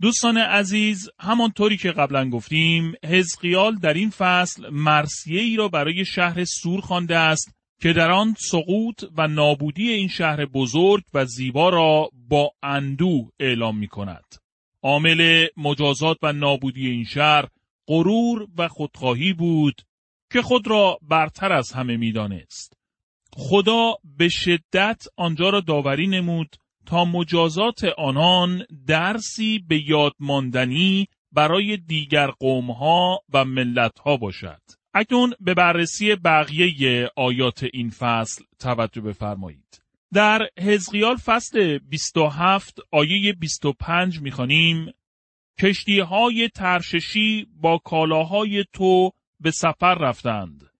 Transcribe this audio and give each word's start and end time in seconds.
دوستان 0.00 0.38
عزیز 0.38 1.08
همانطوری 1.20 1.76
که 1.76 1.92
قبلا 1.92 2.30
گفتیم 2.30 2.94
حزقیال 3.04 3.74
در 3.74 3.94
این 3.94 4.10
فصل 4.10 4.70
مرسیه 4.70 5.40
ای 5.40 5.56
را 5.56 5.68
برای 5.68 6.04
شهر 6.04 6.44
سور 6.44 6.80
خوانده 6.80 7.16
است 7.16 7.56
که 7.80 7.92
در 7.92 8.10
آن 8.10 8.34
سقوط 8.38 9.04
و 9.16 9.28
نابودی 9.28 9.88
این 9.88 10.08
شهر 10.08 10.46
بزرگ 10.46 11.02
و 11.14 11.24
زیبا 11.24 11.68
را 11.68 12.10
با 12.28 12.50
اندو 12.62 13.30
اعلام 13.40 13.78
می 13.78 13.88
کند. 13.88 14.24
عامل 14.82 15.46
مجازات 15.56 16.16
و 16.22 16.32
نابودی 16.32 16.90
این 16.90 17.04
شهر 17.04 17.48
غرور 17.86 18.48
و 18.58 18.68
خودخواهی 18.68 19.32
بود 19.32 19.82
که 20.32 20.42
خود 20.42 20.68
را 20.68 20.98
برتر 21.02 21.52
از 21.52 21.72
همه 21.72 21.96
می‌دانست. 21.96 22.76
خدا 23.32 23.94
به 24.04 24.28
شدت 24.28 25.02
آنجا 25.16 25.50
را 25.50 25.60
داوری 25.60 26.06
نمود 26.06 26.56
تا 26.86 27.04
مجازات 27.04 27.84
آنان 27.98 28.62
درسی 28.86 29.58
به 29.68 29.88
یاد 29.88 30.12
ماندنی 30.20 31.08
برای 31.32 31.76
دیگر 31.76 32.26
قومها 32.26 33.20
و 33.32 33.44
ملتها 33.44 34.16
باشد. 34.16 34.60
اکنون 34.94 35.34
به 35.40 35.54
بررسی 35.54 36.14
بقیه 36.14 37.10
آیات 37.16 37.64
این 37.72 37.90
فصل 37.90 38.44
توجه 38.58 39.00
بفرمایید. 39.00 39.82
در 40.14 40.48
حزقیال 40.58 41.16
فصل 41.16 41.78
27 41.78 42.78
آیه 42.92 43.32
25 43.32 44.20
می‌خوانیم 44.20 44.92
کشتی 45.60 46.00
های 46.00 46.48
ترششی 46.48 47.46
با 47.60 47.78
کالاهای 47.78 48.64
تو 48.72 49.10
به 49.40 49.50
سفر 49.50 49.94
رفتند. 49.94 50.70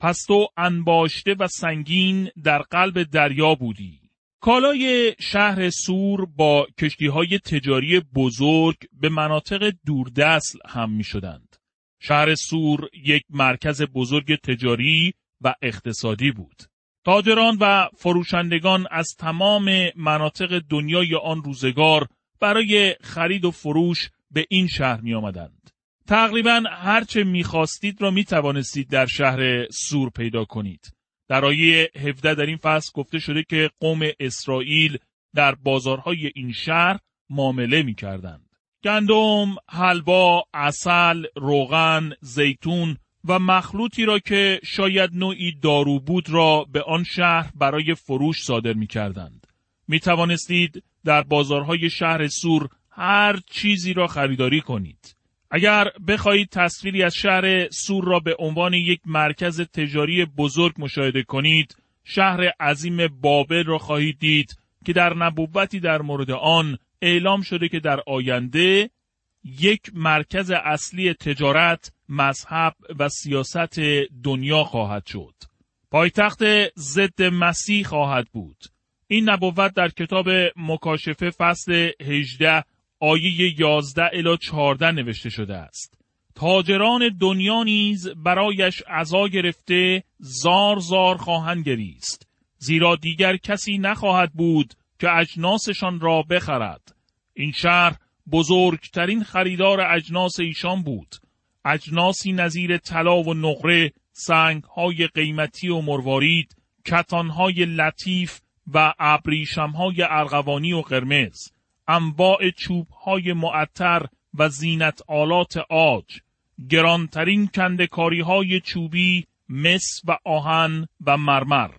پس 0.00 0.24
تو 0.28 0.46
انباشته 0.56 1.34
و 1.38 1.46
سنگین 1.46 2.30
در 2.44 2.58
قلب 2.58 3.02
دریا 3.02 3.54
بودی. 3.54 4.05
کالای 4.40 5.14
شهر 5.20 5.70
سور 5.70 6.26
با 6.26 6.66
کشتی 6.78 7.06
های 7.06 7.38
تجاری 7.38 8.00
بزرگ 8.00 8.76
به 8.92 9.08
مناطق 9.08 9.72
دوردست 9.86 10.56
هم 10.68 10.92
می 10.92 11.04
شدند. 11.04 11.56
شهر 12.00 12.34
سور 12.34 12.88
یک 13.04 13.22
مرکز 13.30 13.82
بزرگ 13.82 14.36
تجاری 14.36 15.14
و 15.40 15.54
اقتصادی 15.62 16.30
بود. 16.30 16.62
تاجران 17.04 17.58
و 17.60 17.88
فروشندگان 17.96 18.86
از 18.90 19.14
تمام 19.18 19.90
مناطق 19.96 20.62
دنیای 20.70 21.14
آن 21.14 21.42
روزگار 21.42 22.08
برای 22.40 22.96
خرید 23.00 23.44
و 23.44 23.50
فروش 23.50 24.10
به 24.30 24.46
این 24.50 24.66
شهر 24.66 25.00
می 25.00 25.14
آمدند. 25.14 25.70
تقریبا 26.06 26.62
هرچه 26.70 27.24
می 27.24 27.44
خواستید 27.44 28.02
را 28.02 28.10
می 28.10 28.24
توانستید 28.24 28.90
در 28.90 29.06
شهر 29.06 29.66
سور 29.70 30.10
پیدا 30.10 30.44
کنید. 30.44 30.95
در 31.28 31.44
آیه 31.44 31.90
17 31.96 32.34
در 32.34 32.46
این 32.46 32.56
فصل 32.56 32.90
گفته 32.94 33.18
شده 33.18 33.44
که 33.50 33.70
قوم 33.80 34.00
اسرائیل 34.20 34.98
در 35.34 35.54
بازارهای 35.54 36.32
این 36.34 36.52
شهر 36.52 36.98
معامله 37.30 37.82
می 37.82 37.94
کردند. 37.94 38.50
گندم، 38.84 39.56
حلوا، 39.68 40.44
اصل، 40.54 41.24
روغن، 41.36 42.12
زیتون 42.20 42.96
و 43.24 43.38
مخلوطی 43.38 44.04
را 44.04 44.18
که 44.18 44.60
شاید 44.64 45.10
نوعی 45.14 45.52
دارو 45.62 46.00
بود 46.00 46.30
را 46.30 46.66
به 46.72 46.82
آن 46.82 47.04
شهر 47.04 47.50
برای 47.54 47.94
فروش 47.94 48.42
صادر 48.42 48.72
می 48.72 48.86
کردند. 48.86 49.46
می 49.88 50.00
توانستید 50.00 50.82
در 51.04 51.22
بازارهای 51.22 51.90
شهر 51.90 52.28
سور 52.28 52.68
هر 52.90 53.40
چیزی 53.50 53.92
را 53.92 54.06
خریداری 54.06 54.60
کنید. 54.60 55.16
اگر 55.50 55.84
بخواهید 56.08 56.48
تصویری 56.48 57.02
از 57.02 57.14
شهر 57.14 57.68
سور 57.68 58.04
را 58.04 58.20
به 58.20 58.36
عنوان 58.38 58.74
یک 58.74 59.00
مرکز 59.06 59.60
تجاری 59.60 60.24
بزرگ 60.24 60.74
مشاهده 60.78 61.22
کنید، 61.22 61.76
شهر 62.04 62.48
عظیم 62.60 63.08
بابل 63.20 63.64
را 63.64 63.78
خواهید 63.78 64.18
دید 64.18 64.56
که 64.84 64.92
در 64.92 65.14
نبوتی 65.14 65.80
در 65.80 66.02
مورد 66.02 66.30
آن 66.30 66.78
اعلام 67.02 67.42
شده 67.42 67.68
که 67.68 67.80
در 67.80 68.00
آینده 68.06 68.90
یک 69.44 69.80
مرکز 69.94 70.50
اصلی 70.50 71.14
تجارت، 71.14 71.92
مذهب 72.08 72.74
و 72.98 73.08
سیاست 73.08 73.80
دنیا 74.24 74.64
خواهد 74.64 75.06
شد. 75.06 75.34
پایتخت 75.90 76.42
ضد 76.78 77.22
مسیح 77.22 77.84
خواهد 77.86 78.28
بود. 78.32 78.56
این 79.08 79.30
نبوت 79.30 79.74
در 79.74 79.88
کتاب 79.88 80.28
مکاشفه 80.56 81.30
فصل 81.30 81.90
18 82.00 82.64
آیه 83.00 83.60
11 83.60 84.10
الی 84.12 84.36
14 84.36 84.90
نوشته 84.90 85.30
شده 85.30 85.56
است. 85.56 85.98
تاجران 86.34 87.16
دنیا 87.20 87.62
نیز 87.62 88.08
برایش 88.08 88.82
عزا 88.88 89.28
گرفته 89.28 90.02
زار 90.18 90.78
زار 90.78 91.16
خواهند 91.16 91.68
گریست. 91.68 92.28
زیرا 92.58 92.96
دیگر 92.96 93.36
کسی 93.36 93.78
نخواهد 93.78 94.32
بود 94.32 94.74
که 94.98 95.16
اجناسشان 95.16 96.00
را 96.00 96.22
بخرد. 96.22 96.94
این 97.34 97.52
شهر 97.52 97.96
بزرگترین 98.32 99.24
خریدار 99.24 99.80
اجناس 99.80 100.40
ایشان 100.40 100.82
بود. 100.82 101.14
اجناسی 101.64 102.32
نظیر 102.32 102.78
طلا 102.78 103.22
و 103.22 103.34
نقره، 103.34 103.92
سنگهای 104.12 105.06
قیمتی 105.06 105.68
و 105.68 105.80
مروارید، 105.80 106.56
کتانهای 106.86 107.64
لطیف 107.64 108.40
و 108.74 108.94
ابریشمهای 108.98 110.02
ارغوانی 110.02 110.72
و 110.72 110.80
قرمز. 110.80 111.55
انواع 111.88 112.50
چوب 112.50 112.88
های 112.88 113.32
معطر 113.32 114.06
و 114.34 114.48
زینت 114.48 115.02
آلات 115.08 115.56
آج، 115.70 116.20
گرانترین 116.70 117.46
کندکاری 117.46 118.20
های 118.20 118.60
چوبی، 118.60 119.26
مس 119.48 120.00
و 120.04 120.18
آهن 120.24 120.88
و 121.06 121.16
مرمر، 121.16 121.70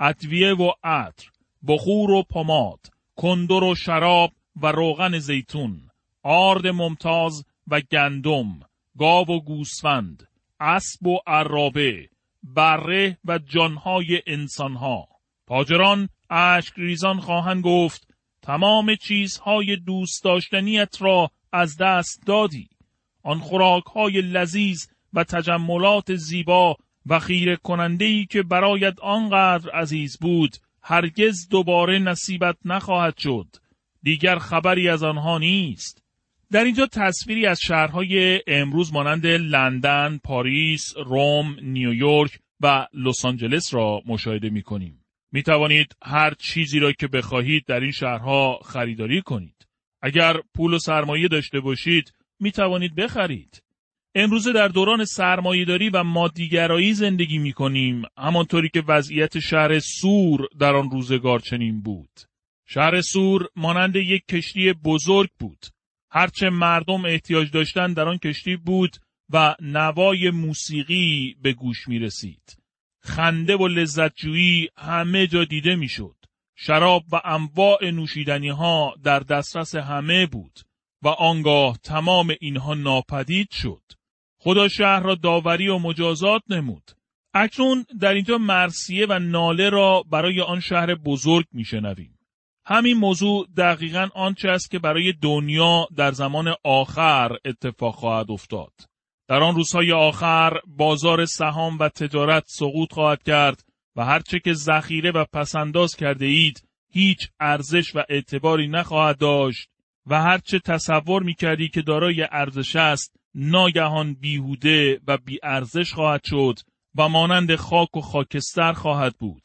ادویه 0.00 0.54
و 0.54 0.72
عطر، 0.84 1.28
بخور 1.66 2.10
و 2.10 2.22
پماد، 2.22 2.80
کندر 3.16 3.64
و 3.64 3.74
شراب 3.74 4.32
و 4.62 4.72
روغن 4.72 5.18
زیتون، 5.18 5.90
آرد 6.22 6.66
ممتاز 6.66 7.44
و 7.68 7.80
گندم، 7.80 8.60
گاو 8.98 9.26
و 9.26 9.40
گوسفند، 9.40 10.28
اسب 10.60 11.06
و 11.06 11.18
عرابه، 11.26 12.08
بره 12.42 13.18
و 13.24 13.38
جانهای 13.38 14.22
انسانها. 14.26 15.08
تاجران 15.46 16.08
اشک 16.30 16.72
ریزان 16.76 17.20
خواهند 17.20 17.64
گفت 17.64 18.13
تمام 18.44 18.94
چیزهای 18.94 19.76
دوست 19.76 20.24
داشتنیت 20.24 21.02
را 21.02 21.30
از 21.52 21.76
دست 21.76 22.22
دادی. 22.26 22.68
آن 23.22 23.38
خوراکهای 23.38 24.20
لذیذ 24.20 24.86
و 25.12 25.24
تجملات 25.24 26.14
زیبا 26.14 26.76
و 27.06 27.18
خیره 27.18 27.56
کننده 27.56 28.04
ای 28.04 28.26
که 28.26 28.42
برایت 28.42 29.00
آنقدر 29.00 29.70
عزیز 29.70 30.18
بود 30.20 30.56
هرگز 30.82 31.48
دوباره 31.48 31.98
نصیبت 31.98 32.56
نخواهد 32.64 33.18
شد. 33.18 33.46
دیگر 34.02 34.38
خبری 34.38 34.88
از 34.88 35.02
آنها 35.02 35.38
نیست. 35.38 36.02
در 36.52 36.64
اینجا 36.64 36.86
تصویری 36.86 37.46
از 37.46 37.58
شهرهای 37.60 38.40
امروز 38.46 38.92
مانند 38.92 39.26
لندن، 39.26 40.20
پاریس، 40.24 40.96
روم، 40.96 41.56
نیویورک 41.62 42.38
و 42.60 42.86
لس 42.94 43.24
آنجلس 43.24 43.74
را 43.74 44.02
مشاهده 44.06 44.50
می 44.50 44.62
کنیم. 44.62 45.03
می 45.34 45.42
توانید 45.42 45.96
هر 46.02 46.34
چیزی 46.34 46.78
را 46.78 46.92
که 46.92 47.08
بخواهید 47.08 47.64
در 47.66 47.80
این 47.80 47.90
شهرها 47.90 48.60
خریداری 48.64 49.22
کنید. 49.22 49.66
اگر 50.02 50.36
پول 50.54 50.74
و 50.74 50.78
سرمایه 50.78 51.28
داشته 51.28 51.60
باشید 51.60 52.12
می 52.40 52.52
توانید 52.52 52.94
بخرید. 52.94 53.62
امروزه 54.14 54.52
در 54.52 54.68
دوران 54.68 55.04
سرمایهداری 55.04 55.90
و 55.90 56.02
مادیگرایی 56.02 56.94
زندگی 56.94 57.38
می 57.38 57.52
کنیم 57.52 58.02
همانطوری 58.18 58.68
که 58.68 58.82
وضعیت 58.88 59.38
شهر 59.38 59.78
سور 59.78 60.40
در 60.60 60.74
آن 60.74 60.90
روزگار 60.90 61.40
چنین 61.40 61.80
بود. 61.80 62.20
شهر 62.66 63.00
سور 63.00 63.48
مانند 63.56 63.96
یک 63.96 64.26
کشتی 64.26 64.72
بزرگ 64.72 65.30
بود. 65.38 65.66
هرچه 66.10 66.50
مردم 66.50 67.04
احتیاج 67.04 67.50
داشتند 67.50 67.96
در 67.96 68.08
آن 68.08 68.18
کشتی 68.18 68.56
بود 68.56 68.96
و 69.30 69.54
نوای 69.60 70.30
موسیقی 70.30 71.36
به 71.42 71.52
گوش 71.52 71.88
می 71.88 71.98
رسید. 71.98 72.63
خنده 73.04 73.56
و 73.56 73.68
لذتجویی 73.68 74.68
همه 74.76 75.26
جا 75.26 75.44
دیده 75.44 75.76
می‌شد. 75.76 76.16
شراب 76.56 77.04
و 77.12 77.20
انواع 77.24 77.90
نوشیدنی 77.90 78.48
ها 78.48 78.94
در 79.02 79.20
دسترس 79.20 79.74
همه 79.74 80.26
بود 80.26 80.60
و 81.02 81.08
آنگاه 81.08 81.78
تمام 81.82 82.34
اینها 82.40 82.74
ناپدید 82.74 83.50
شد. 83.50 83.82
خدا 84.38 84.68
شهر 84.68 85.00
را 85.00 85.14
داوری 85.14 85.68
و 85.68 85.78
مجازات 85.78 86.42
نمود. 86.48 86.90
اکنون 87.34 87.86
در 88.00 88.14
اینجا 88.14 88.38
مرسیه 88.38 89.06
و 89.08 89.18
ناله 89.18 89.70
را 89.70 90.04
برای 90.10 90.40
آن 90.40 90.60
شهر 90.60 90.94
بزرگ 90.94 91.46
میشنویم. 91.52 92.18
همین 92.66 92.96
موضوع 92.96 93.46
دقیقا 93.56 94.08
آنچه 94.14 94.48
است 94.48 94.70
که 94.70 94.78
برای 94.78 95.12
دنیا 95.12 95.88
در 95.96 96.12
زمان 96.12 96.54
آخر 96.64 97.36
اتفاق 97.44 97.94
خواهد 97.94 98.30
افتاد. 98.30 98.72
در 99.28 99.42
آن 99.42 99.54
روزهای 99.54 99.92
آخر 99.92 100.60
بازار 100.66 101.24
سهام 101.24 101.78
و 101.78 101.88
تجارت 101.88 102.44
سقوط 102.46 102.92
خواهد 102.92 103.22
کرد 103.22 103.64
و 103.96 104.04
هرچه 104.04 104.38
که 104.38 104.52
ذخیره 104.52 105.10
و 105.10 105.24
پسنداز 105.32 105.96
کرده 105.96 106.26
اید 106.26 106.62
هیچ 106.92 107.28
ارزش 107.40 107.96
و 107.96 108.02
اعتباری 108.08 108.68
نخواهد 108.68 109.18
داشت 109.18 109.68
و 110.06 110.22
هرچه 110.22 110.58
تصور 110.58 111.22
می 111.22 111.34
کردی 111.34 111.68
که 111.68 111.82
دارای 111.82 112.26
ارزش 112.30 112.76
است 112.76 113.16
ناگهان 113.34 114.14
بیهوده 114.14 115.00
و 115.06 115.18
بیارزش 115.18 115.92
خواهد 115.92 116.24
شد 116.24 116.58
و 116.94 117.08
مانند 117.08 117.56
خاک 117.56 117.96
و 117.96 118.00
خاکستر 118.00 118.72
خواهد 118.72 119.14
بود. 119.18 119.42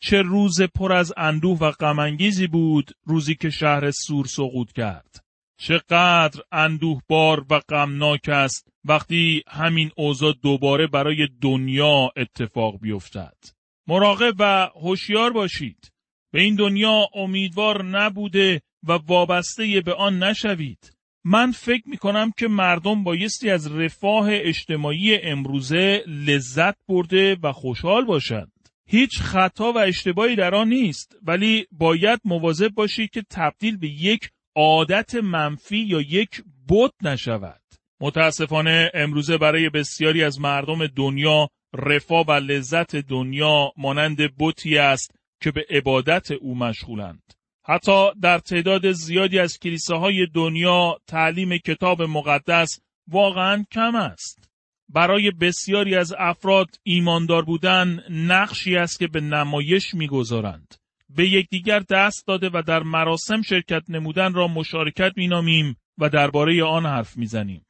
چه 0.00 0.22
روز 0.22 0.62
پر 0.62 0.92
از 0.92 1.12
اندوه 1.16 1.58
و 1.58 1.70
غمانگیزی 1.70 2.46
بود 2.46 2.90
روزی 3.04 3.34
که 3.34 3.50
شهر 3.50 3.90
سور 3.90 4.26
سقوط 4.26 4.72
کرد. 4.72 5.21
چقدر 5.64 6.40
اندوه 6.52 7.00
بار 7.08 7.46
و 7.50 7.60
غمناک 7.68 8.28
است 8.28 8.68
وقتی 8.84 9.42
همین 9.48 9.90
اوضاع 9.96 10.34
دوباره 10.42 10.86
برای 10.86 11.28
دنیا 11.40 12.10
اتفاق 12.16 12.80
بیفتد. 12.80 13.36
مراقب 13.86 14.34
و 14.38 14.70
هوشیار 14.82 15.32
باشید. 15.32 15.92
به 16.32 16.42
این 16.42 16.54
دنیا 16.54 17.08
امیدوار 17.14 17.84
نبوده 17.84 18.62
و 18.82 18.92
وابسته 18.92 19.82
به 19.84 19.94
آن 19.94 20.22
نشوید. 20.22 20.92
من 21.24 21.52
فکر 21.52 21.88
می 21.88 21.96
کنم 21.96 22.32
که 22.36 22.48
مردم 22.48 23.04
بایستی 23.04 23.50
از 23.50 23.72
رفاه 23.72 24.26
اجتماعی 24.30 25.16
امروزه 25.22 26.04
لذت 26.06 26.76
برده 26.88 27.36
و 27.42 27.52
خوشحال 27.52 28.04
باشند. 28.04 28.52
هیچ 28.86 29.18
خطا 29.18 29.72
و 29.72 29.78
اشتباهی 29.78 30.36
در 30.36 30.54
آن 30.54 30.68
نیست 30.68 31.16
ولی 31.22 31.66
باید 31.72 32.20
مواظب 32.24 32.68
باشید 32.68 33.10
که 33.10 33.22
تبدیل 33.30 33.76
به 33.76 33.88
یک 33.88 34.30
عادت 34.56 35.14
منفی 35.14 35.78
یا 35.78 36.00
یک 36.00 36.42
بت 36.68 36.92
نشود. 37.02 37.60
متاسفانه 38.00 38.90
امروزه 38.94 39.38
برای 39.38 39.70
بسیاری 39.70 40.24
از 40.24 40.40
مردم 40.40 40.86
دنیا 40.86 41.48
رفاه 41.74 42.26
و 42.26 42.32
لذت 42.32 42.96
دنیا 42.96 43.72
مانند 43.76 44.18
بتی 44.38 44.78
است 44.78 45.14
که 45.42 45.50
به 45.50 45.66
عبادت 45.70 46.30
او 46.30 46.54
مشغولند. 46.54 47.22
حتی 47.64 48.10
در 48.22 48.38
تعداد 48.38 48.92
زیادی 48.92 49.38
از 49.38 49.58
کلیساهای 49.58 50.26
دنیا 50.34 50.98
تعلیم 51.06 51.58
کتاب 51.58 52.02
مقدس 52.02 52.80
واقعا 53.08 53.64
کم 53.72 53.94
است. 53.94 54.48
برای 54.88 55.30
بسیاری 55.30 55.96
از 55.96 56.14
افراد 56.18 56.68
ایماندار 56.82 57.44
بودن 57.44 58.04
نقشی 58.10 58.76
است 58.76 58.98
که 58.98 59.06
به 59.06 59.20
نمایش 59.20 59.94
می‌گذارند. 59.94 60.74
به 61.16 61.28
یکدیگر 61.28 61.78
دست 61.78 62.26
داده 62.26 62.50
و 62.54 62.62
در 62.66 62.82
مراسم 62.82 63.42
شرکت 63.42 63.82
نمودن 63.88 64.34
را 64.34 64.48
مشارکت 64.48 65.12
مینامیم 65.16 65.76
و 65.98 66.08
درباره 66.08 66.64
آن 66.64 66.86
حرف 66.86 67.16
می‌زنیم. 67.16 67.66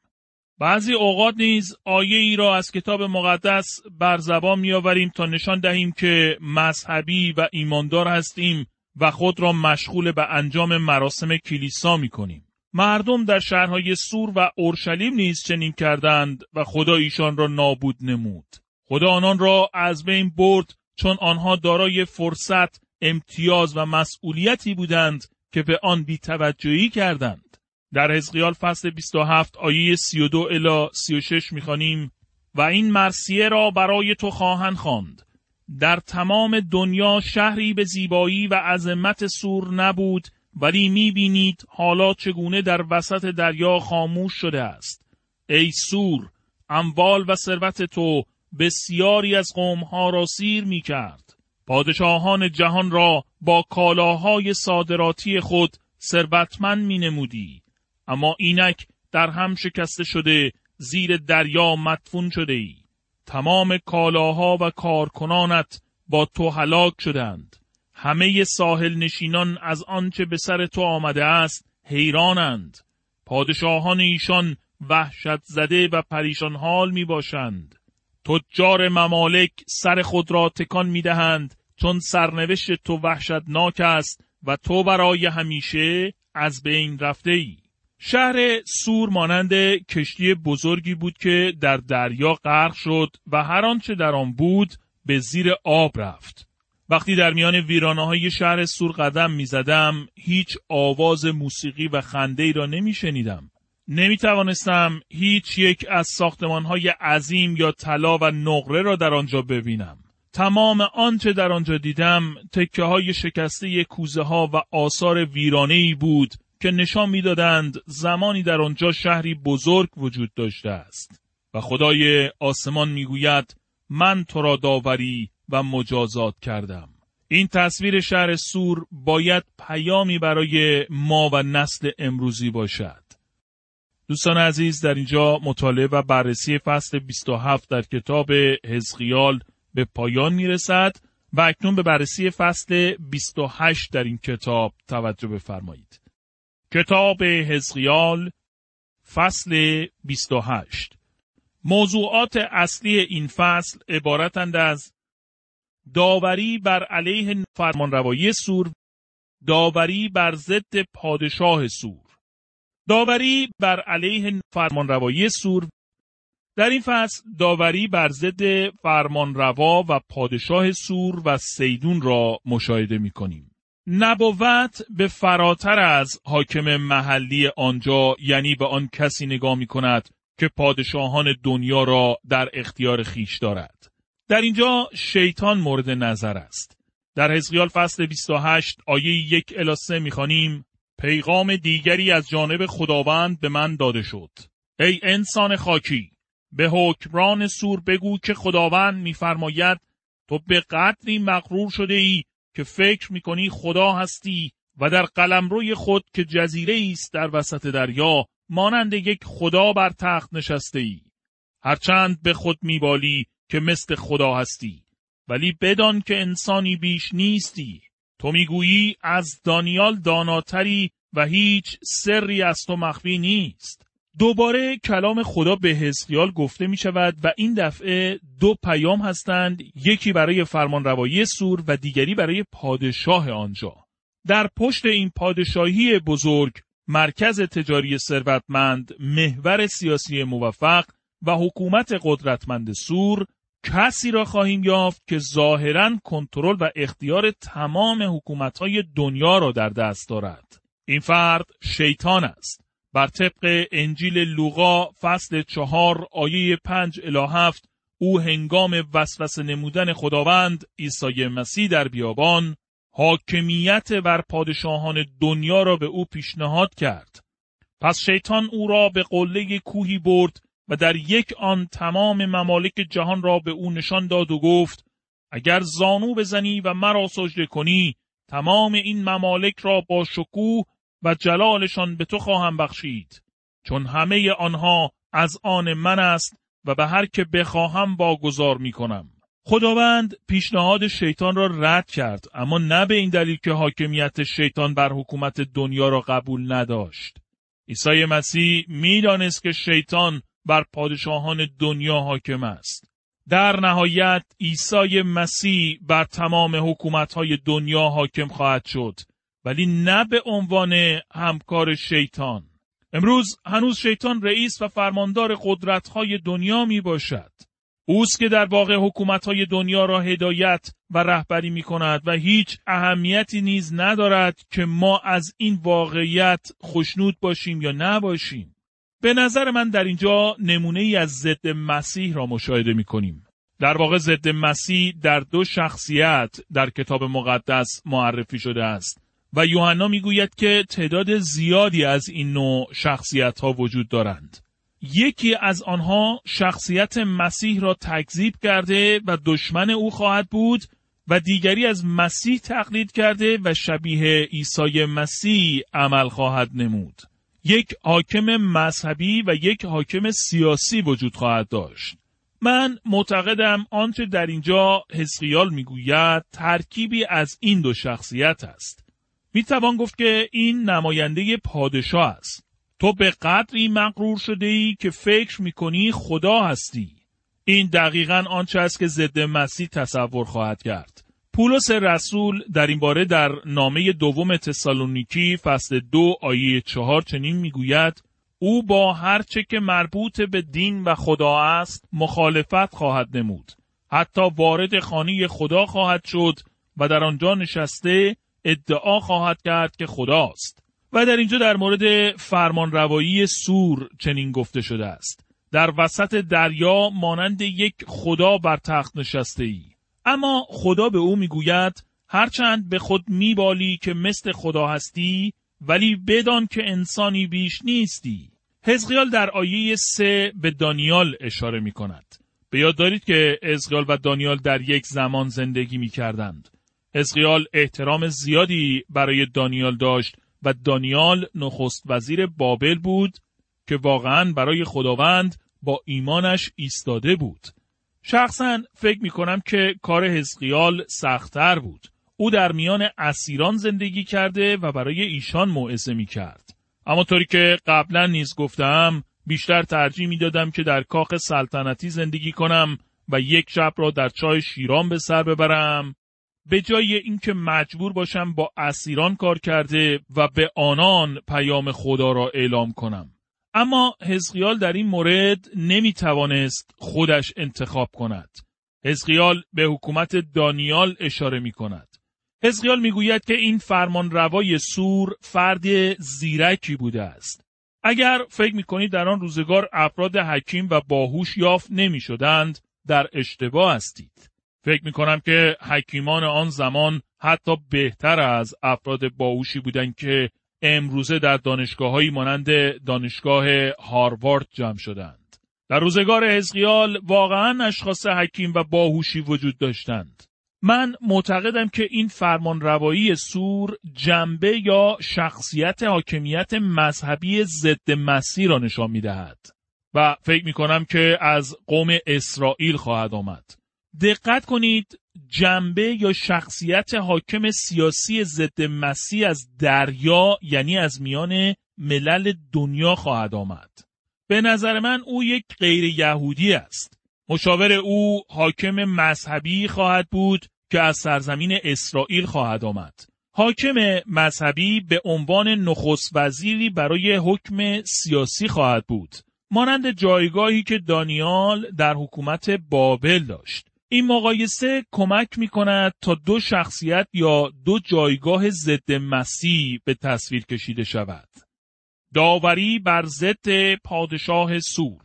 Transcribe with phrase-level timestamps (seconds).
[0.59, 3.67] بعضی اوقات نیز آیه ای را از کتاب مقدس
[3.99, 8.67] بر زبان میآوریم تا نشان دهیم که مذهبی و ایماندار هستیم
[8.99, 12.47] و خود را مشغول به انجام مراسم کلیسا می کنیم.
[12.73, 18.45] مردم در شهرهای سور و اورشلیم نیز چنین کردند و خدا ایشان را نابود نمود.
[18.87, 25.63] خدا آنان را از بین برد چون آنها دارای فرصت، امتیاز و مسئولیتی بودند که
[25.63, 27.57] به آن بیتوجهی کردند.
[27.93, 32.11] در حزقیال فصل 27 آیه 32 الی 36 می‌خوانیم
[32.55, 35.21] و این مرسیه را برای تو خواهند خواند
[35.79, 42.85] در تمام دنیا شهری به زیبایی و عظمت سور نبود ولی می‌بینید حالا چگونه در
[42.89, 45.05] وسط دریا خاموش شده است
[45.49, 46.29] ای سور
[46.69, 48.23] اموال و ثروت تو
[48.59, 51.32] بسیاری از قومها را سیر می کرد.
[51.67, 57.61] پادشاهان جهان را با کالاهای صادراتی خود ثروتمند می نمودی.
[58.07, 62.75] اما اینک در هم شکسته شده زیر دریا مدفون شده ای.
[63.25, 67.55] تمام کالاها و کارکنانت با تو هلاک شدند.
[67.93, 72.77] همه ساحل نشینان از آنچه به سر تو آمده است حیرانند.
[73.25, 74.57] پادشاهان ایشان
[74.89, 77.75] وحشت زده و پریشان حال می باشند.
[78.25, 84.83] تجار ممالک سر خود را تکان می دهند چون سرنوشت تو وحشتناک است و تو
[84.83, 87.57] برای همیشه از بین رفته ای.
[87.99, 89.53] شهر سور مانند
[89.89, 94.73] کشتی بزرگی بود که در دریا غرق شد و هر آنچه در آن بود
[95.05, 96.47] به زیر آب رفت.
[96.89, 102.43] وقتی در میان ویرانه های شهر سور قدم می زدم هیچ آواز موسیقی و خنده
[102.43, 103.51] ای را نمی شنیدم.
[103.87, 109.41] نمی توانستم هیچ یک از ساختمان های عظیم یا طلا و نقره را در آنجا
[109.41, 109.97] ببینم.
[110.33, 116.33] تمام آنچه در آنجا دیدم تکه های شکسته کوزه ها و آثار ویرانه ای بود
[116.61, 121.21] که نشان می‌دادند زمانی در آنجا شهری بزرگ وجود داشته است.
[121.53, 123.55] و خدای آسمان می‌گوید
[123.89, 126.89] من تو را داوری و مجازات کردم.
[127.27, 133.02] این تصویر شهر سور باید پیامی برای ما و نسل امروزی باشد.
[134.07, 138.31] دوستان عزیز در اینجا مطالعه و بررسی فصل 27 در کتاب
[138.65, 139.39] حزقیال
[139.73, 140.95] به پایان می‌رسد
[141.33, 146.01] و اکنون به بررسی فصل 28 در این کتاب توجه بفرمایید.
[146.73, 148.31] کتاب حزقیال
[149.13, 150.93] فصل 28
[151.63, 154.93] موضوعات اصلی این فصل عبارتند از
[155.93, 158.71] داوری بر علیه فرمانروایی سور
[159.47, 162.02] داوری بر ضد پادشاه سور
[162.89, 165.67] داوری بر علیه فرمانروایی سور
[166.57, 173.11] در این فصل داوری بر ضد فرمانروا و پادشاه سور و سیدون را مشاهده می
[173.11, 173.51] کنیم.
[173.87, 180.09] نبوت به فراتر از حاکم محلی آنجا یعنی به آن کسی نگاه می کند
[180.39, 183.87] که پادشاهان دنیا را در اختیار خیش دارد.
[184.29, 186.77] در اینجا شیطان مورد نظر است.
[187.15, 190.65] در حزقیال فصل 28 آیه یک الاسه می‌خوانیم
[191.03, 194.29] پیغام دیگری از جانب خداوند به من داده شد.
[194.79, 196.11] ای انسان خاکی
[196.51, 199.77] به حکمران سور بگو که خداوند میفرماید
[200.29, 202.23] تو به قدری مغرور شده ای
[202.55, 208.25] که فکر می‌کنی خدا هستی و در قلمروی خود که جزیره است در وسط دریا
[208.49, 211.01] مانند یک خدا بر تخت نشسته ای.
[211.63, 214.83] هرچند به خود میبالی که مثل خدا هستی
[215.27, 217.81] ولی بدان که انسانی بیش نیستی
[218.23, 223.85] تو می‌گویی از دانیال داناتری و هیچ سری از تو مخفی نیست.
[224.19, 230.13] دوباره کلام خدا به حزقیال گفته می شود و این دفعه دو پیام هستند یکی
[230.13, 233.75] برای فرمانروایی سور و دیگری برای پادشاه آنجا.
[234.27, 236.53] در پشت این پادشاهی بزرگ
[236.87, 240.85] مرکز تجاری ثروتمند محور سیاسی موفق
[241.21, 243.25] و حکومت قدرتمند سور
[243.63, 250.09] کسی را خواهیم یافت که ظاهرا کنترل و اختیار تمام حکومتهای دنیا را در دست
[250.09, 250.61] دارد.
[250.85, 252.63] این فرد شیطان است.
[252.93, 260.63] بر طبق انجیل لوقا فصل چهار آیه پنج الی هفت او هنگام وسوسه نمودن خداوند
[260.79, 262.55] عیسی مسیح در بیابان
[262.91, 267.23] حاکمیت بر پادشاهان دنیا را به او پیشنهاد کرد.
[267.81, 273.21] پس شیطان او را به قله کوهی برد و در یک آن تمام ممالک جهان
[273.21, 274.85] را به او نشان داد و گفت
[275.31, 277.95] اگر زانو بزنی و مرا سجده کنی
[278.29, 280.63] تمام این ممالک را با شکوه
[281.03, 283.23] و جلالشان به تو خواهم بخشید
[283.63, 289.09] چون همه آنها از آن من است و به هر که بخواهم واگذار می کنم.
[289.45, 294.93] خداوند پیشنهاد شیطان را رد کرد اما نه به این دلیل که حاکمیت شیطان بر
[294.93, 297.17] حکومت دنیا را قبول نداشت.
[297.67, 302.89] عیسی مسیح می‌دانست که شیطان بر پادشاهان دنیا حاکم است.
[303.29, 308.99] در نهایت عیسی مسیح بر تمام حکومتهای دنیا حاکم خواهد شد
[309.45, 310.73] ولی نه به عنوان
[311.13, 312.43] همکار شیطان.
[312.93, 317.31] امروز هنوز شیطان رئیس و فرماندار قدرتهای دنیا می باشد.
[317.85, 323.41] اوست که در واقع حکومتهای دنیا را هدایت و رهبری می کند و هیچ اهمیتی
[323.41, 328.52] نیز ندارد که ما از این واقعیت خشنود باشیم یا نباشیم.
[329.03, 333.23] به نظر من در اینجا نمونه ای از ضد مسیح را مشاهده می کنیم.
[333.59, 339.01] در واقع ضد مسیح در دو شخصیت در کتاب مقدس معرفی شده است
[339.33, 344.37] و یوحنا می‌گوید که تعداد زیادی از این نوع شخصیت ها وجود دارند.
[344.81, 350.61] یکی از آنها شخصیت مسیح را تکذیب کرده و دشمن او خواهد بود
[351.07, 357.12] و دیگری از مسیح تقلید کرده و شبیه عیسی مسیح عمل خواهد نمود.
[357.43, 361.97] یک حاکم مذهبی و یک حاکم سیاسی وجود خواهد داشت.
[362.41, 368.83] من معتقدم آنچه در اینجا حسقیال می‌گوید ترکیبی از این دو شخصیت است.
[369.33, 372.45] می توان گفت که این نماینده پادشاه است.
[372.79, 376.95] تو به قدری مغرور شده ای که فکر می کنی خدا هستی.
[377.43, 381.02] این دقیقا آنچه است که ضد مسیح تصور خواهد کرد.
[381.33, 388.03] پولس رسول در این باره در نامه دوم تسالونیکی فصل دو آیه چهار چنین می‌گوید
[388.39, 393.51] او با هر چه که مربوط به دین و خدا است مخالفت خواهد نمود.
[393.91, 396.39] حتی وارد خانه خدا خواهد شد
[396.77, 400.63] و در آنجا نشسته ادعا خواهد کرد که خداست.
[400.93, 405.25] و در اینجا در مورد فرمان روایی سور چنین گفته شده است.
[405.51, 409.72] در وسط دریا مانند یک خدا بر تخت نشسته ای.
[410.05, 416.47] اما خدا به او می‌گوید هرچند به خود میبالی که مثل خدا هستی ولی بدان
[416.47, 418.31] که انسانی بیش نیستی.
[418.63, 422.15] حزقیال در آیه سه به دانیال اشاره می کند.
[422.49, 426.49] به یاد دارید که حزقیال و دانیال در یک زمان زندگی می کردند.
[427.53, 433.17] احترام زیادی برای دانیال داشت و دانیال نخست وزیر بابل بود
[433.67, 437.47] که واقعا برای خداوند با ایمانش ایستاده بود.
[438.05, 441.87] شخصا فکر می کنم که کار حزقیال سختتر بود.
[442.17, 446.49] او در میان اسیران زندگی کرده و برای ایشان موعظه می کرد.
[446.85, 452.31] اما طوری که قبلا نیز گفتم بیشتر ترجیح می دادم که در کاخ سلطنتی زندگی
[452.31, 452.77] کنم
[453.09, 455.95] و یک شب را در چای شیران به سر ببرم
[456.45, 462.31] به جای اینکه مجبور باشم با اسیران کار کرده و به آنان پیام خدا را
[462.33, 463.12] اعلام کنم.
[463.53, 468.29] اما حزقیال در این مورد نمی توانست خودش انتخاب کند.
[468.85, 471.87] حزقیال به حکومت دانیال اشاره می کند.
[472.43, 477.45] حزقیال می گوید که این فرمان روای سور فرد زیرکی بوده است.
[477.83, 483.07] اگر فکر می کنید در آن روزگار افراد حکیم و باهوش یافت نمی شدند، در
[483.13, 484.29] اشتباه هستید.
[484.63, 490.29] فکر می کنم که حکیمان آن زمان حتی بهتر از افراد باهوشی بودند که
[490.63, 492.47] امروزه در دانشگاه مانند
[492.85, 493.45] دانشگاه
[493.79, 495.37] هاروارد جمع شدند.
[495.69, 500.23] در روزگار حزقیال واقعا اشخاص حکیم و باهوشی وجود داشتند.
[500.61, 508.57] من معتقدم که این فرمان روایی سور جنبه یا شخصیت حاکمیت مذهبی ضد مسیح را
[508.57, 509.37] نشان می دهد
[509.93, 513.43] و فکر می کنم که از قوم اسرائیل خواهد آمد.
[514.01, 522.33] دقت کنید جنبه یا شخصیت حاکم سیاسی ضد مسیح از دریا یعنی از میان ملل
[522.53, 523.69] دنیا خواهد آمد.
[524.27, 526.99] به نظر من او یک غیر یهودی است.
[527.29, 532.93] مشاور او حاکم مذهبی خواهد بود که از سرزمین اسرائیل خواهد آمد.
[533.35, 539.15] حاکم مذهبی به عنوان نخست وزیری برای حکم سیاسی خواهد بود.
[539.51, 543.67] مانند جایگاهی که دانیال در حکومت بابل داشت.
[543.93, 550.45] این مقایسه کمک می کند تا دو شخصیت یا دو جایگاه ضد مسیح به تصویر
[550.45, 551.27] کشیده شود.
[552.13, 555.01] داوری بر ضد پادشاه سور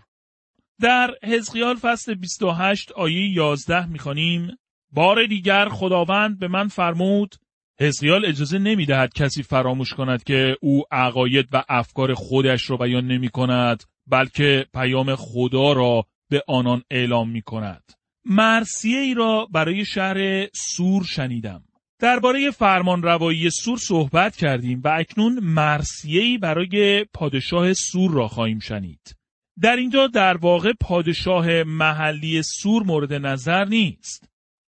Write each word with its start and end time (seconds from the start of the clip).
در 0.80 1.14
حزقیال 1.23 1.76
فصل 1.76 2.14
28 2.14 2.92
آیه 2.92 3.30
11 3.30 3.87
می‌خوانیم 3.87 4.57
بار 4.92 5.26
دیگر 5.26 5.68
خداوند 5.68 6.38
به 6.38 6.49
من 6.49 6.68
فرمود 6.68 7.35
حزقیال 7.80 8.26
اجازه 8.26 8.59
نمی‌دهد 8.59 9.14
کسی 9.14 9.42
فراموش 9.42 9.95
کند 9.95 10.25
که 10.25 10.57
او 10.61 10.83
عقاید 10.90 11.49
و 11.52 11.64
افکار 11.68 12.14
خودش 12.14 12.71
را 12.71 12.76
بیان 12.76 13.07
نمی 13.07 13.28
کند 13.28 13.85
بلکه 14.07 14.66
پیام 14.75 15.14
خدا 15.14 15.73
را 15.73 16.04
به 16.30 16.42
آنان 16.49 16.83
اعلام 16.90 17.30
می 17.30 17.42
کند. 17.42 17.98
مرسیه 18.28 18.99
ای 18.99 19.14
را 19.14 19.49
برای 19.52 19.85
شهر 19.85 20.47
سور 20.54 21.04
شنیدم. 21.04 21.64
درباره 21.99 22.50
فرمان 22.50 23.02
روایی 23.02 23.50
سور 23.50 23.78
صحبت 23.78 24.37
کردیم 24.37 24.80
و 24.85 24.88
اکنون 24.88 25.38
مرسیه 25.38 26.23
ای 26.23 26.38
برای 26.38 27.04
پادشاه 27.04 27.73
سور 27.73 28.11
را 28.11 28.28
خواهیم 28.28 28.58
شنید. 28.58 29.16
در 29.61 29.76
اینجا 29.76 30.06
در 30.06 30.37
واقع 30.37 30.73
پادشاه 30.80 31.62
محلی 31.62 32.42
سور 32.42 32.82
مورد 32.82 33.12
نظر 33.12 33.64
نیست. 33.64 34.28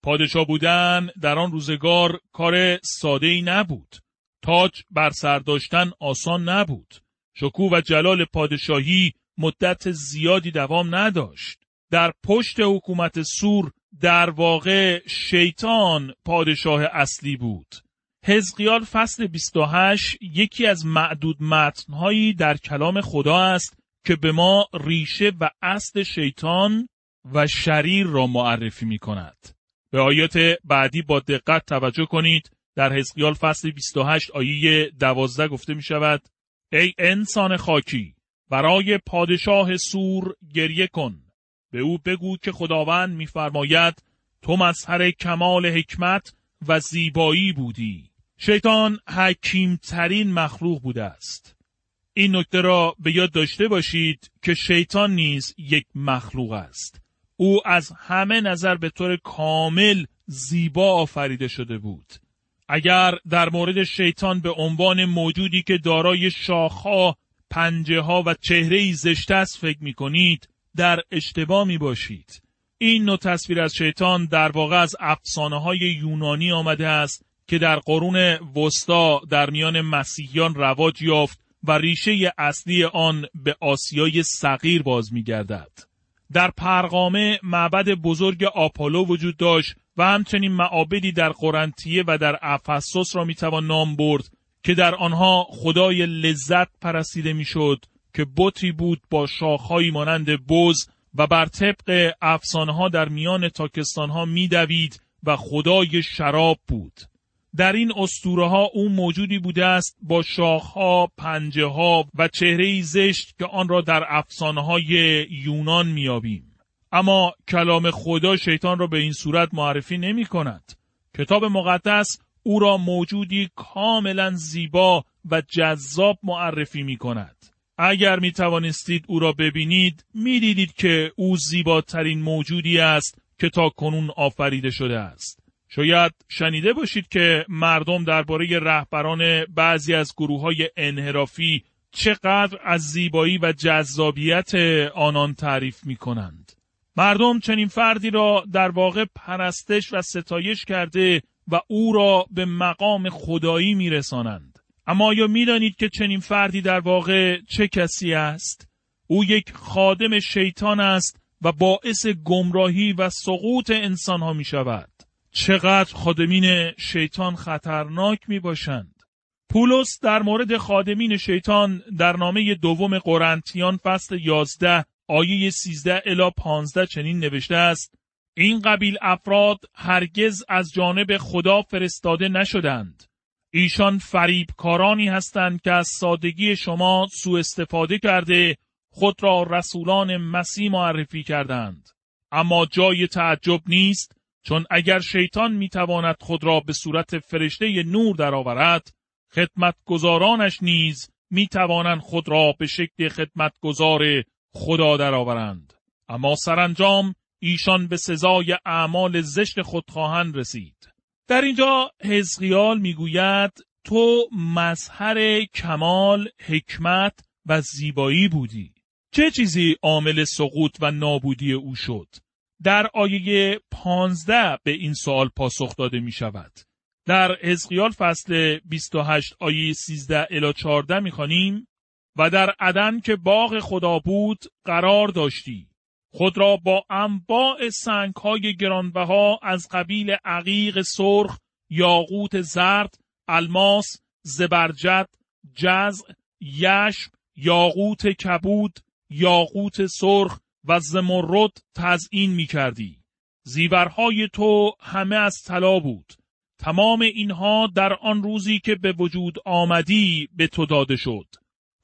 پادشاه 0.03 0.47
بودن 0.47 1.09
در 1.21 1.39
آن 1.39 1.53
روزگار 1.53 2.21
کار 2.33 2.79
ساده 2.83 3.27
ای 3.27 3.43
نبود. 3.43 3.97
تاج 4.43 4.83
بر 4.91 5.11
سر 5.11 5.39
داشتن 5.39 5.91
آسان 6.01 6.49
نبود. 6.49 6.95
شکوه 7.35 7.73
و 7.73 7.81
جلال 7.81 8.25
پادشاهی 8.25 9.13
مدت 9.39 9.91
زیادی 9.91 10.51
دوام 10.51 10.95
نداشت. 10.95 11.60
در 11.91 12.13
پشت 12.25 12.61
حکومت 12.61 13.23
سور 13.23 13.73
در 14.01 14.31
واقع 14.31 15.01
شیطان 15.07 16.15
پادشاه 16.25 16.83
اصلی 16.93 17.37
بود. 17.37 17.67
حزقیال 18.27 18.85
فصل 18.85 19.27
28 19.27 20.17
یکی 20.21 20.67
از 20.67 20.87
معدود 20.87 21.43
متنهایی 21.43 22.35
در 22.35 22.57
کلام 22.57 23.01
خدا 23.01 23.39
است 23.39 23.79
که 24.07 24.17
به 24.17 24.33
ما 24.33 24.67
ریشه 24.75 25.33
و 25.41 25.51
اصل 25.63 26.03
شیطان 26.03 26.89
و 27.35 27.47
شریر 27.47 28.07
را 28.07 28.27
معرفی 28.27 28.87
می 28.87 28.99
کند. 28.99 29.37
به 29.93 30.01
آیات 30.01 30.39
بعدی 30.65 31.03
با 31.03 31.21
دقت 31.21 31.67
توجه 31.67 32.07
کنید 32.07 32.51
در 32.77 32.93
حزقیال 32.93 33.35
فصل 33.35 33.71
28 33.71 34.31
آیه 34.31 34.91
12 35.01 35.49
گفته 35.49 35.75
می 35.75 35.83
شود 35.83 36.29
ای 36.73 36.93
انسان 36.99 37.57
خاکی 37.57 38.15
برای 38.51 38.99
پادشاه 38.99 39.77
سور 39.77 40.35
گریه 40.55 40.87
کن 40.87 41.30
به 41.71 41.81
او 41.81 41.99
بگو 41.99 42.37
که 42.37 42.53
خداوند 42.53 43.17
میفرماید 43.17 44.03
تو 44.43 44.57
مظهر 44.57 45.11
کمال 45.11 45.67
حکمت 45.67 46.35
و 46.69 46.81
زیبایی 46.81 47.53
بودی. 47.53 48.11
شیطان 48.39 48.99
حکیمترین 49.09 50.33
مخلوق 50.33 50.83
بوده 50.83 51.05
است. 51.05 51.57
این 52.15 52.37
نکته 52.37 52.61
را 52.61 52.95
به 52.99 53.17
یاد 53.17 53.33
داشته 53.33 53.69
باشید 53.69 54.31
که 54.43 54.55
شیطان 54.55 55.15
نیز 55.15 55.55
یک 55.59 55.87
مخلوق 55.95 56.53
است. 56.53 57.01
او 57.37 57.69
از 57.69 57.93
همه 57.99 58.41
نظر 58.41 58.75
به 58.75 58.91
طور 58.91 59.17
کامل 59.17 60.05
زیبا 60.27 60.93
آفریده 60.93 61.49
شده 61.49 61.79
بود. 61.79 62.07
اگر 62.69 63.15
در 63.31 63.49
مورد 63.49 63.85
شیطان 63.85 64.41
به 64.41 64.51
عنوان 64.51 65.05
موجودی 65.05 65.63
که 65.63 65.79
دارای 65.79 66.31
شاخها 66.31 67.17
پنجه 67.51 68.01
ها 68.01 68.23
و 68.27 68.35
چهره 68.35 68.93
زشت 68.93 69.31
است 69.31 69.59
فکر 69.59 69.79
می 69.81 69.95
کنید 69.95 70.49
در 70.77 71.01
اشتباه 71.11 71.65
می 71.65 71.79
باشید. 71.79 72.43
این 72.79 73.05
نوع 73.05 73.17
تصویر 73.17 73.61
از 73.61 73.75
شیطان 73.75 74.27
در 74.27 74.51
واقع 74.53 74.77
از 74.77 74.97
افسانه 75.01 75.61
های 75.61 75.79
یونانی 75.79 76.53
آمده 76.53 76.89
است 76.89 77.25
که 77.47 77.59
در 77.59 77.77
قرون 77.77 78.17
وسطا 78.57 79.21
در 79.31 79.51
میان 79.51 79.81
مسیحیان 79.81 80.55
رواج 80.55 81.03
یافت 81.03 81.41
و 81.65 81.79
ریشه 81.79 82.33
اصلی 82.39 82.85
آن 82.85 83.27
به 83.35 83.57
آسیای 83.61 84.23
صغیر 84.23 84.83
باز 84.83 85.13
می 85.13 85.23
گردد. 85.23 85.71
در 86.33 86.51
پرغامه 86.51 87.39
معبد 87.43 87.89
بزرگ 87.89 88.45
آپولو 88.45 89.07
وجود 89.07 89.37
داشت 89.37 89.75
و 89.97 90.05
همچنین 90.05 90.53
معابدی 90.53 91.13
در 91.13 91.29
قرنطیه 91.29 92.05
و 92.07 92.19
در 92.19 92.39
افسوس 92.43 93.17
را 93.17 93.25
می‌توان 93.25 93.67
نام 93.67 93.97
برد 93.97 94.25
که 94.63 94.75
در 94.75 94.95
آنها 94.95 95.47
خدای 95.51 96.07
لذت 96.07 96.69
پرستیده 96.81 97.33
می‌شد 97.33 97.85
که 98.15 98.27
بطری 98.37 98.73
بود 98.73 99.01
با 99.11 99.27
شاخهایی 99.27 99.91
مانند 99.91 100.47
بز 100.47 100.87
و 101.15 101.27
بر 101.27 101.47
طبق 101.47 102.13
افسانه 102.23 102.73
ها 102.73 102.89
در 102.89 103.09
میان 103.09 103.49
تاکستان 103.49 104.11
ها 104.11 104.25
میدوید 104.25 105.03
و 105.23 105.37
خدای 105.37 106.03
شراب 106.03 106.59
بود. 106.69 107.01
در 107.57 107.73
این 107.73 107.93
استوره 107.97 108.49
ها 108.49 108.65
او 108.75 108.89
موجودی 108.89 109.39
بوده 109.39 109.67
است 109.67 109.97
با 110.03 110.23
شاخها، 110.23 111.07
پنجه 111.17 111.67
ها 111.67 112.05
و 112.15 112.29
چهره 112.29 112.83
زشت 112.83 113.39
که 113.39 113.47
آن 113.47 113.69
را 113.69 113.81
در 113.81 114.05
افسانه 114.09 114.65
های 114.65 115.27
یونان 115.31 115.89
میابیم. 115.89 116.57
اما 116.93 117.33
کلام 117.49 117.91
خدا 117.91 118.37
شیطان 118.37 118.79
را 118.79 118.87
به 118.87 118.99
این 118.99 119.13
صورت 119.13 119.55
معرفی 119.55 119.99
نمی 119.99 120.27
کند. 120.27 120.73
کتاب 121.19 121.45
مقدس 121.45 122.07
او 122.43 122.59
را 122.59 122.77
موجودی 122.77 123.49
کاملا 123.57 124.31
زیبا 124.31 125.05
و 125.31 125.43
جذاب 125.49 126.19
معرفی 126.23 126.83
می 126.83 126.97
کند. 126.97 127.37
اگر 127.83 128.19
می 128.19 128.33
توانستید 128.33 129.05
او 129.09 129.19
را 129.19 129.33
ببینید 129.33 130.05
می 130.15 130.41
دیدید 130.41 130.73
که 130.73 131.13
او 131.17 131.37
زیباترین 131.37 132.23
موجودی 132.23 132.79
است 132.79 133.19
که 133.39 133.49
تا 133.49 133.69
کنون 133.69 134.11
آفریده 134.17 134.71
شده 134.71 134.99
است. 134.99 135.41
شاید 135.69 136.13
شنیده 136.29 136.73
باشید 136.73 137.09
که 137.09 137.45
مردم 137.49 138.05
درباره 138.05 138.59
رهبران 138.59 139.45
بعضی 139.45 139.95
از 139.95 140.13
گروه 140.17 140.41
های 140.41 140.71
انحرافی 140.77 141.65
چقدر 141.93 142.59
از 142.65 142.81
زیبایی 142.81 143.39
و 143.39 143.53
جذابیت 143.53 144.55
آنان 144.95 145.35
تعریف 145.35 145.87
می 145.87 145.97
کنند. 145.97 146.53
مردم 146.97 147.39
چنین 147.39 147.69
فردی 147.69 148.11
را 148.11 148.45
در 148.53 148.71
واقع 148.71 149.05
پرستش 149.15 149.93
و 149.93 150.03
ستایش 150.03 150.65
کرده 150.65 151.23
و 151.49 151.61
او 151.69 151.93
را 151.93 152.27
به 152.31 152.45
مقام 152.45 153.09
خدایی 153.09 153.75
می 153.75 153.91
رسانند. 153.91 154.50
اما 154.91 155.07
آیا 155.07 155.27
می‌دانید 155.27 155.77
که 155.77 155.89
چنین 155.89 156.21
فردی 156.21 156.61
در 156.61 156.81
واقع 156.81 157.41
چه 157.49 157.69
کسی 157.69 158.15
است؟ 158.15 158.69
او 159.07 159.25
یک 159.25 159.53
خادم 159.53 160.19
شیطان 160.19 160.81
است 160.81 161.21
و 161.43 161.53
باعث 161.53 162.07
گمراهی 162.07 162.93
و 162.93 163.11
سقوط 163.11 163.71
انسان 163.71 164.21
ها 164.21 164.33
می 164.33 164.45
شود. 164.45 164.91
چقدر 165.33 165.95
خادمین 165.95 166.73
شیطان 166.79 167.37
خطرناک 167.37 168.19
می 168.29 168.39
باشند. 168.41 169.03
پولس 169.49 170.01
در 170.03 170.23
مورد 170.23 170.57
خادمین 170.57 171.17
شیطان 171.17 171.83
در 171.99 172.17
نامه 172.17 172.55
دوم 172.55 172.99
قرنتیان 172.99 173.77
فصل 173.77 174.19
11 174.21 174.85
آیه 175.09 175.51
13 175.51 176.03
الی 176.07 176.31
15 176.37 176.87
چنین 176.87 177.19
نوشته 177.19 177.57
است 177.57 177.95
این 178.37 178.61
قبیل 178.61 178.99
افراد 179.03 179.59
هرگز 179.75 180.45
از 180.49 180.73
جانب 180.73 181.17
خدا 181.17 181.63
فرستاده 181.63 182.29
نشدند 182.29 183.10
ایشان 183.53 183.99
فریبکارانی 183.99 185.09
هستند 185.09 185.61
که 185.61 185.73
از 185.73 185.89
سادگی 185.89 186.57
شما 186.57 187.07
سوء 187.13 187.39
استفاده 187.39 187.99
کرده 187.99 188.57
خود 188.91 189.23
را 189.23 189.43
رسولان 189.43 190.17
مسیح 190.17 190.71
معرفی 190.71 191.23
کردند 191.23 191.89
اما 192.33 192.67
جای 192.67 193.07
تعجب 193.07 193.61
نیست 193.67 194.17
چون 194.43 194.65
اگر 194.71 195.01
شیطان 195.01 195.53
می‌تواند 195.53 196.17
خود 196.21 196.45
را 196.45 196.61
به 196.61 196.73
صورت 196.73 197.19
فرشته 197.19 197.83
نور 197.83 198.17
درآورد 198.17 198.93
خدمتگزارانش 199.35 200.63
نیز 200.63 201.11
می‌توانند 201.31 202.01
خود 202.01 202.29
را 202.29 202.55
به 202.59 202.67
شکل 202.67 203.09
خدمتگزار 203.09 204.01
خدا 204.53 204.97
درآورند 204.97 205.73
اما 206.09 206.35
سرانجام 206.35 207.15
ایشان 207.39 207.87
به 207.89 207.97
سزای 207.97 208.57
اعمال 208.67 209.21
زشت 209.21 209.63
خود 209.63 209.85
خواهند 209.91 210.37
رسید. 210.37 210.90
در 211.31 211.43
اینجا 211.43 211.91
حزقیال 212.03 212.81
می‌گوید 212.81 213.51
تو 213.85 214.29
مظهر 214.33 215.45
کمال، 215.45 216.29
حکمت 216.47 217.19
و 217.47 217.61
زیبایی 217.61 218.29
بودی. 218.29 218.75
چه 219.15 219.31
چیزی 219.31 219.77
عامل 219.83 220.25
سقوط 220.25 220.77
و 220.81 220.91
نابودی 220.91 221.53
او 221.53 221.75
شد؟ 221.75 222.07
در 222.63 222.91
آیه 222.95 223.61
پانزده 223.71 224.59
به 224.65 224.71
این 224.71 224.95
سوال 224.95 225.29
پاسخ 225.37 225.77
داده 225.77 226.01
می 226.01 226.13
شود. 226.13 226.53
در 227.07 227.37
حزقیال 227.43 227.91
فصل 227.91 228.59
28 228.65 229.35
آیه 229.41 229.73
13 229.73 230.27
الی 230.31 230.53
14 230.53 231.01
می 231.01 231.11
خانیم 231.11 231.69
و 232.17 232.31
در 232.31 232.55
عدن 232.61 233.01
که 233.01 233.17
باغ 233.17 233.59
خدا 233.59 233.99
بود 233.99 234.39
قرار 234.65 235.09
داشتی. 235.09 235.70
خود 236.13 236.39
را 236.39 236.57
با 236.57 236.85
انواع 236.91 237.69
سنگ 237.71 238.15
های 238.15 238.57
گرانبها 238.57 239.39
از 239.43 239.69
قبیل 239.71 240.17
عقیق 240.25 240.83
سرخ، 240.83 241.39
یاقوت 241.71 242.41
زرد، 242.41 242.95
الماس، 243.29 243.87
زبرجد، 244.23 245.09
جزع، 245.55 246.13
یشم، 246.41 247.11
یاقوت 247.37 248.07
کبود، 248.07 248.79
یاقوت 249.11 249.87
سرخ 249.87 250.39
و 250.65 250.81
زمرد 250.81 251.63
تزئین 251.75 252.31
می 252.31 252.47
کردی. 252.47 253.01
زیورهای 253.43 254.29
تو 254.33 254.73
همه 254.81 255.17
از 255.17 255.43
طلا 255.47 255.79
بود. 255.79 256.13
تمام 256.59 257.01
اینها 257.01 257.67
در 257.75 257.93
آن 257.93 258.23
روزی 258.23 258.59
که 258.59 258.75
به 258.75 258.93
وجود 258.93 259.39
آمدی 259.45 260.29
به 260.37 260.47
تو 260.47 260.67
داده 260.67 260.97
شد. 260.97 261.27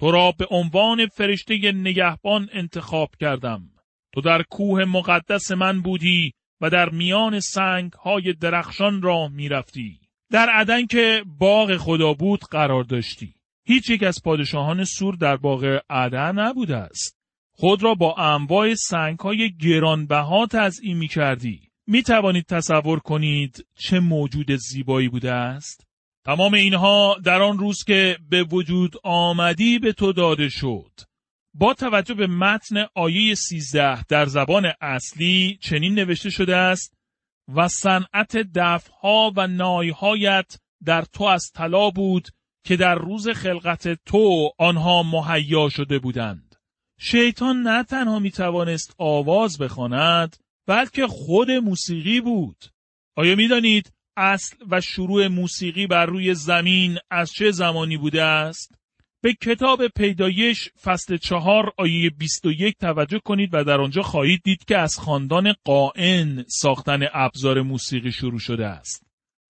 تو 0.00 0.10
را 0.10 0.32
به 0.32 0.46
عنوان 0.50 1.06
فرشته 1.06 1.72
نگهبان 1.72 2.48
انتخاب 2.52 3.10
کردم. 3.20 3.70
تو 4.16 4.22
در 4.22 4.42
کوه 4.42 4.84
مقدس 4.84 5.52
من 5.52 5.82
بودی 5.82 6.32
و 6.60 6.70
در 6.70 6.88
میان 6.88 7.40
سنگ 7.40 7.92
های 7.92 8.32
درخشان 8.32 9.02
راه 9.02 9.28
می 9.28 9.48
رفتی. 9.48 10.00
در 10.32 10.48
عدن 10.50 10.86
که 10.86 11.24
باغ 11.38 11.76
خدا 11.76 12.14
بود 12.14 12.40
قرار 12.40 12.84
داشتی. 12.84 13.34
هیچ 13.66 13.90
یک 13.90 14.02
از 14.02 14.18
پادشاهان 14.24 14.84
سور 14.84 15.14
در 15.16 15.36
باغ 15.36 15.80
عدن 15.90 16.38
نبوده 16.38 16.76
است. 16.76 17.16
خود 17.52 17.82
را 17.82 17.94
با 17.94 18.14
انواع 18.14 18.74
سنگ 18.74 19.18
های 19.18 19.52
گرانبها 19.56 20.46
تزئین 20.46 20.96
می 20.96 21.08
کردی. 21.08 21.60
می 21.86 22.02
توانید 22.02 22.46
تصور 22.46 22.98
کنید 22.98 23.66
چه 23.78 24.00
موجود 24.00 24.56
زیبایی 24.56 25.08
بوده 25.08 25.32
است؟ 25.32 25.86
تمام 26.24 26.54
اینها 26.54 27.16
در 27.24 27.42
آن 27.42 27.58
روز 27.58 27.84
که 27.84 28.18
به 28.30 28.42
وجود 28.42 28.94
آمدی 29.04 29.78
به 29.78 29.92
تو 29.92 30.12
داده 30.12 30.48
شد. 30.48 30.90
با 31.58 31.74
توجه 31.74 32.14
به 32.14 32.26
متن 32.26 32.86
آیه 32.94 33.34
13 33.34 34.02
در 34.02 34.26
زبان 34.26 34.72
اصلی 34.80 35.58
چنین 35.62 35.94
نوشته 35.94 36.30
شده 36.30 36.56
است 36.56 36.96
و 37.54 37.68
صنعت 37.68 38.36
دفها 38.36 39.32
و 39.36 39.46
نایهایت 39.46 40.56
در 40.84 41.02
تو 41.02 41.24
از 41.24 41.50
طلا 41.54 41.90
بود 41.90 42.28
که 42.64 42.76
در 42.76 42.94
روز 42.94 43.28
خلقت 43.28 43.88
تو 44.04 44.50
آنها 44.58 45.02
مهیا 45.02 45.68
شده 45.68 45.98
بودند. 45.98 46.54
شیطان 47.00 47.62
نه 47.62 47.84
تنها 47.84 48.18
می 48.18 48.30
توانست 48.30 48.94
آواز 48.98 49.58
بخواند 49.58 50.36
بلکه 50.66 51.06
خود 51.06 51.50
موسیقی 51.50 52.20
بود. 52.20 52.64
آیا 53.16 53.36
می 53.36 53.48
دانید 53.48 53.92
اصل 54.16 54.56
و 54.70 54.80
شروع 54.80 55.28
موسیقی 55.28 55.86
بر 55.86 56.06
روی 56.06 56.34
زمین 56.34 56.98
از 57.10 57.32
چه 57.32 57.50
زمانی 57.50 57.96
بوده 57.96 58.22
است؟ 58.22 58.78
به 59.26 59.34
کتاب 59.34 59.86
پیدایش 59.88 60.68
فصل 60.82 61.16
چهار 61.16 61.72
آیه 61.76 62.10
21 62.10 62.76
توجه 62.78 63.18
کنید 63.18 63.50
و 63.52 63.64
در 63.64 63.80
آنجا 63.80 64.02
خواهید 64.02 64.42
دید 64.44 64.64
که 64.64 64.78
از 64.78 64.98
خاندان 64.98 65.54
قائن 65.64 66.44
ساختن 66.48 67.00
ابزار 67.12 67.62
موسیقی 67.62 68.12
شروع 68.12 68.38
شده 68.38 68.66
است. 68.66 69.06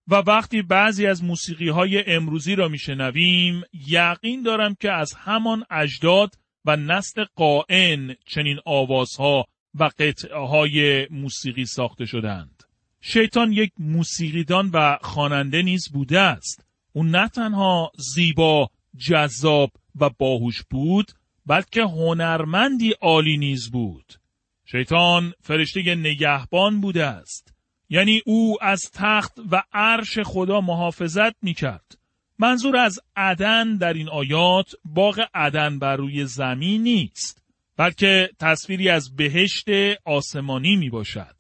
و 0.09 0.15
وقتی 0.15 0.62
بعضی 0.62 1.07
از 1.07 1.25
موسیقی 1.25 1.69
های 1.69 2.15
امروزی 2.15 2.55
را 2.55 2.69
میشنویم 2.69 3.62
یقین 3.89 4.43
دارم 4.43 4.75
که 4.81 4.93
از 4.93 5.15
همان 5.15 5.65
اجداد 5.71 6.35
و 6.65 6.77
نسل 6.77 7.25
قائن 7.35 8.15
چنین 8.27 8.59
آوازها 8.67 9.47
و 9.75 9.85
قطعه 9.99 10.47
های 10.47 11.07
موسیقی 11.11 11.65
ساخته 11.65 12.05
شدند. 12.05 12.62
شیطان 13.01 13.53
یک 13.53 13.73
موسیقیدان 13.79 14.71
و 14.73 14.99
خواننده 15.03 15.62
نیز 15.62 15.93
بوده 15.93 16.21
است. 16.21 16.67
او 16.93 17.05
نه 17.05 17.29
تنها 17.29 17.93
زیبا 18.15 18.71
جذاب 18.99 19.71
و 20.01 20.11
باهوش 20.19 20.63
بود 20.71 21.13
بلکه 21.47 21.83
هنرمندی 21.83 22.91
عالی 22.91 23.37
نیز 23.37 23.71
بود 23.71 24.13
شیطان 24.65 25.33
فرشته 25.41 25.95
نگهبان 25.95 26.81
بوده 26.81 27.05
است 27.05 27.57
یعنی 27.89 28.23
او 28.27 28.57
از 28.61 28.91
تخت 28.95 29.33
و 29.51 29.63
عرش 29.73 30.19
خدا 30.19 30.61
محافظت 30.61 31.35
می 31.43 31.55
کرد. 31.55 31.99
منظور 32.39 32.77
از 32.77 33.01
عدن 33.17 33.77
در 33.77 33.93
این 33.93 34.09
آیات 34.09 34.75
باغ 34.85 35.27
عدن 35.35 35.79
بر 35.79 35.97
روی 35.97 36.27
زمین 36.27 36.83
نیست 36.83 37.43
بلکه 37.77 38.31
تصویری 38.39 38.89
از 38.89 39.17
بهشت 39.17 39.69
آسمانی 40.05 40.77
می 40.77 40.91
باشد. 40.91 41.37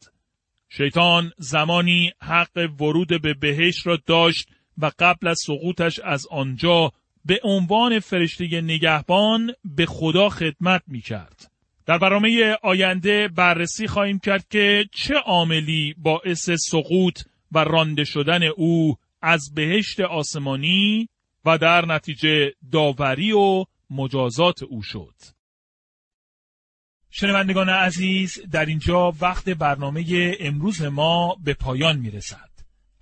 شیطان 0.68 1.32
زمانی 1.38 2.12
حق 2.22 2.70
ورود 2.80 3.22
به 3.22 3.34
بهشت 3.34 3.86
را 3.86 3.98
داشت 4.06 4.48
و 4.78 4.90
قبل 4.98 5.28
از 5.28 5.38
سقوطش 5.46 6.00
از 6.04 6.26
آنجا 6.30 6.92
به 7.26 7.40
عنوان 7.44 8.00
فرشته 8.00 8.60
نگهبان 8.60 9.52
به 9.64 9.86
خدا 9.86 10.28
خدمت 10.28 10.82
می 10.86 11.00
کرد. 11.00 11.50
در 11.86 11.98
برنامه 11.98 12.56
آینده 12.62 13.28
بررسی 13.28 13.86
خواهیم 13.86 14.18
کرد 14.18 14.48
که 14.48 14.84
چه 14.92 15.14
عاملی 15.14 15.94
باعث 15.98 16.50
سقوط 16.50 17.20
و 17.52 17.58
رانده 17.58 18.04
شدن 18.04 18.42
او 18.42 18.96
از 19.22 19.54
بهشت 19.54 20.00
آسمانی 20.00 21.08
و 21.44 21.58
در 21.58 21.86
نتیجه 21.86 22.52
داوری 22.72 23.32
و 23.32 23.64
مجازات 23.90 24.62
او 24.62 24.82
شد. 24.82 25.14
شنوندگان 27.10 27.68
عزیز 27.68 28.40
در 28.50 28.66
اینجا 28.66 29.12
وقت 29.20 29.48
برنامه 29.48 30.36
امروز 30.40 30.82
ما 30.82 31.36
به 31.44 31.54
پایان 31.54 31.98
می 31.98 32.10
رسد. 32.10 32.50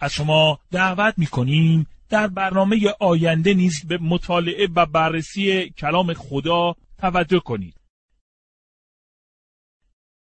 از 0.00 0.12
شما 0.12 0.58
دعوت 0.70 1.14
می 1.16 1.26
کنیم 1.26 1.86
در 2.08 2.26
برنامه 2.26 2.94
آینده 3.00 3.54
نیز 3.54 3.86
به 3.88 3.98
مطالعه 3.98 4.68
و 4.76 4.86
بررسی 4.86 5.70
کلام 5.70 6.14
خدا 6.14 6.74
توجه 6.98 7.40
کنید. 7.40 7.83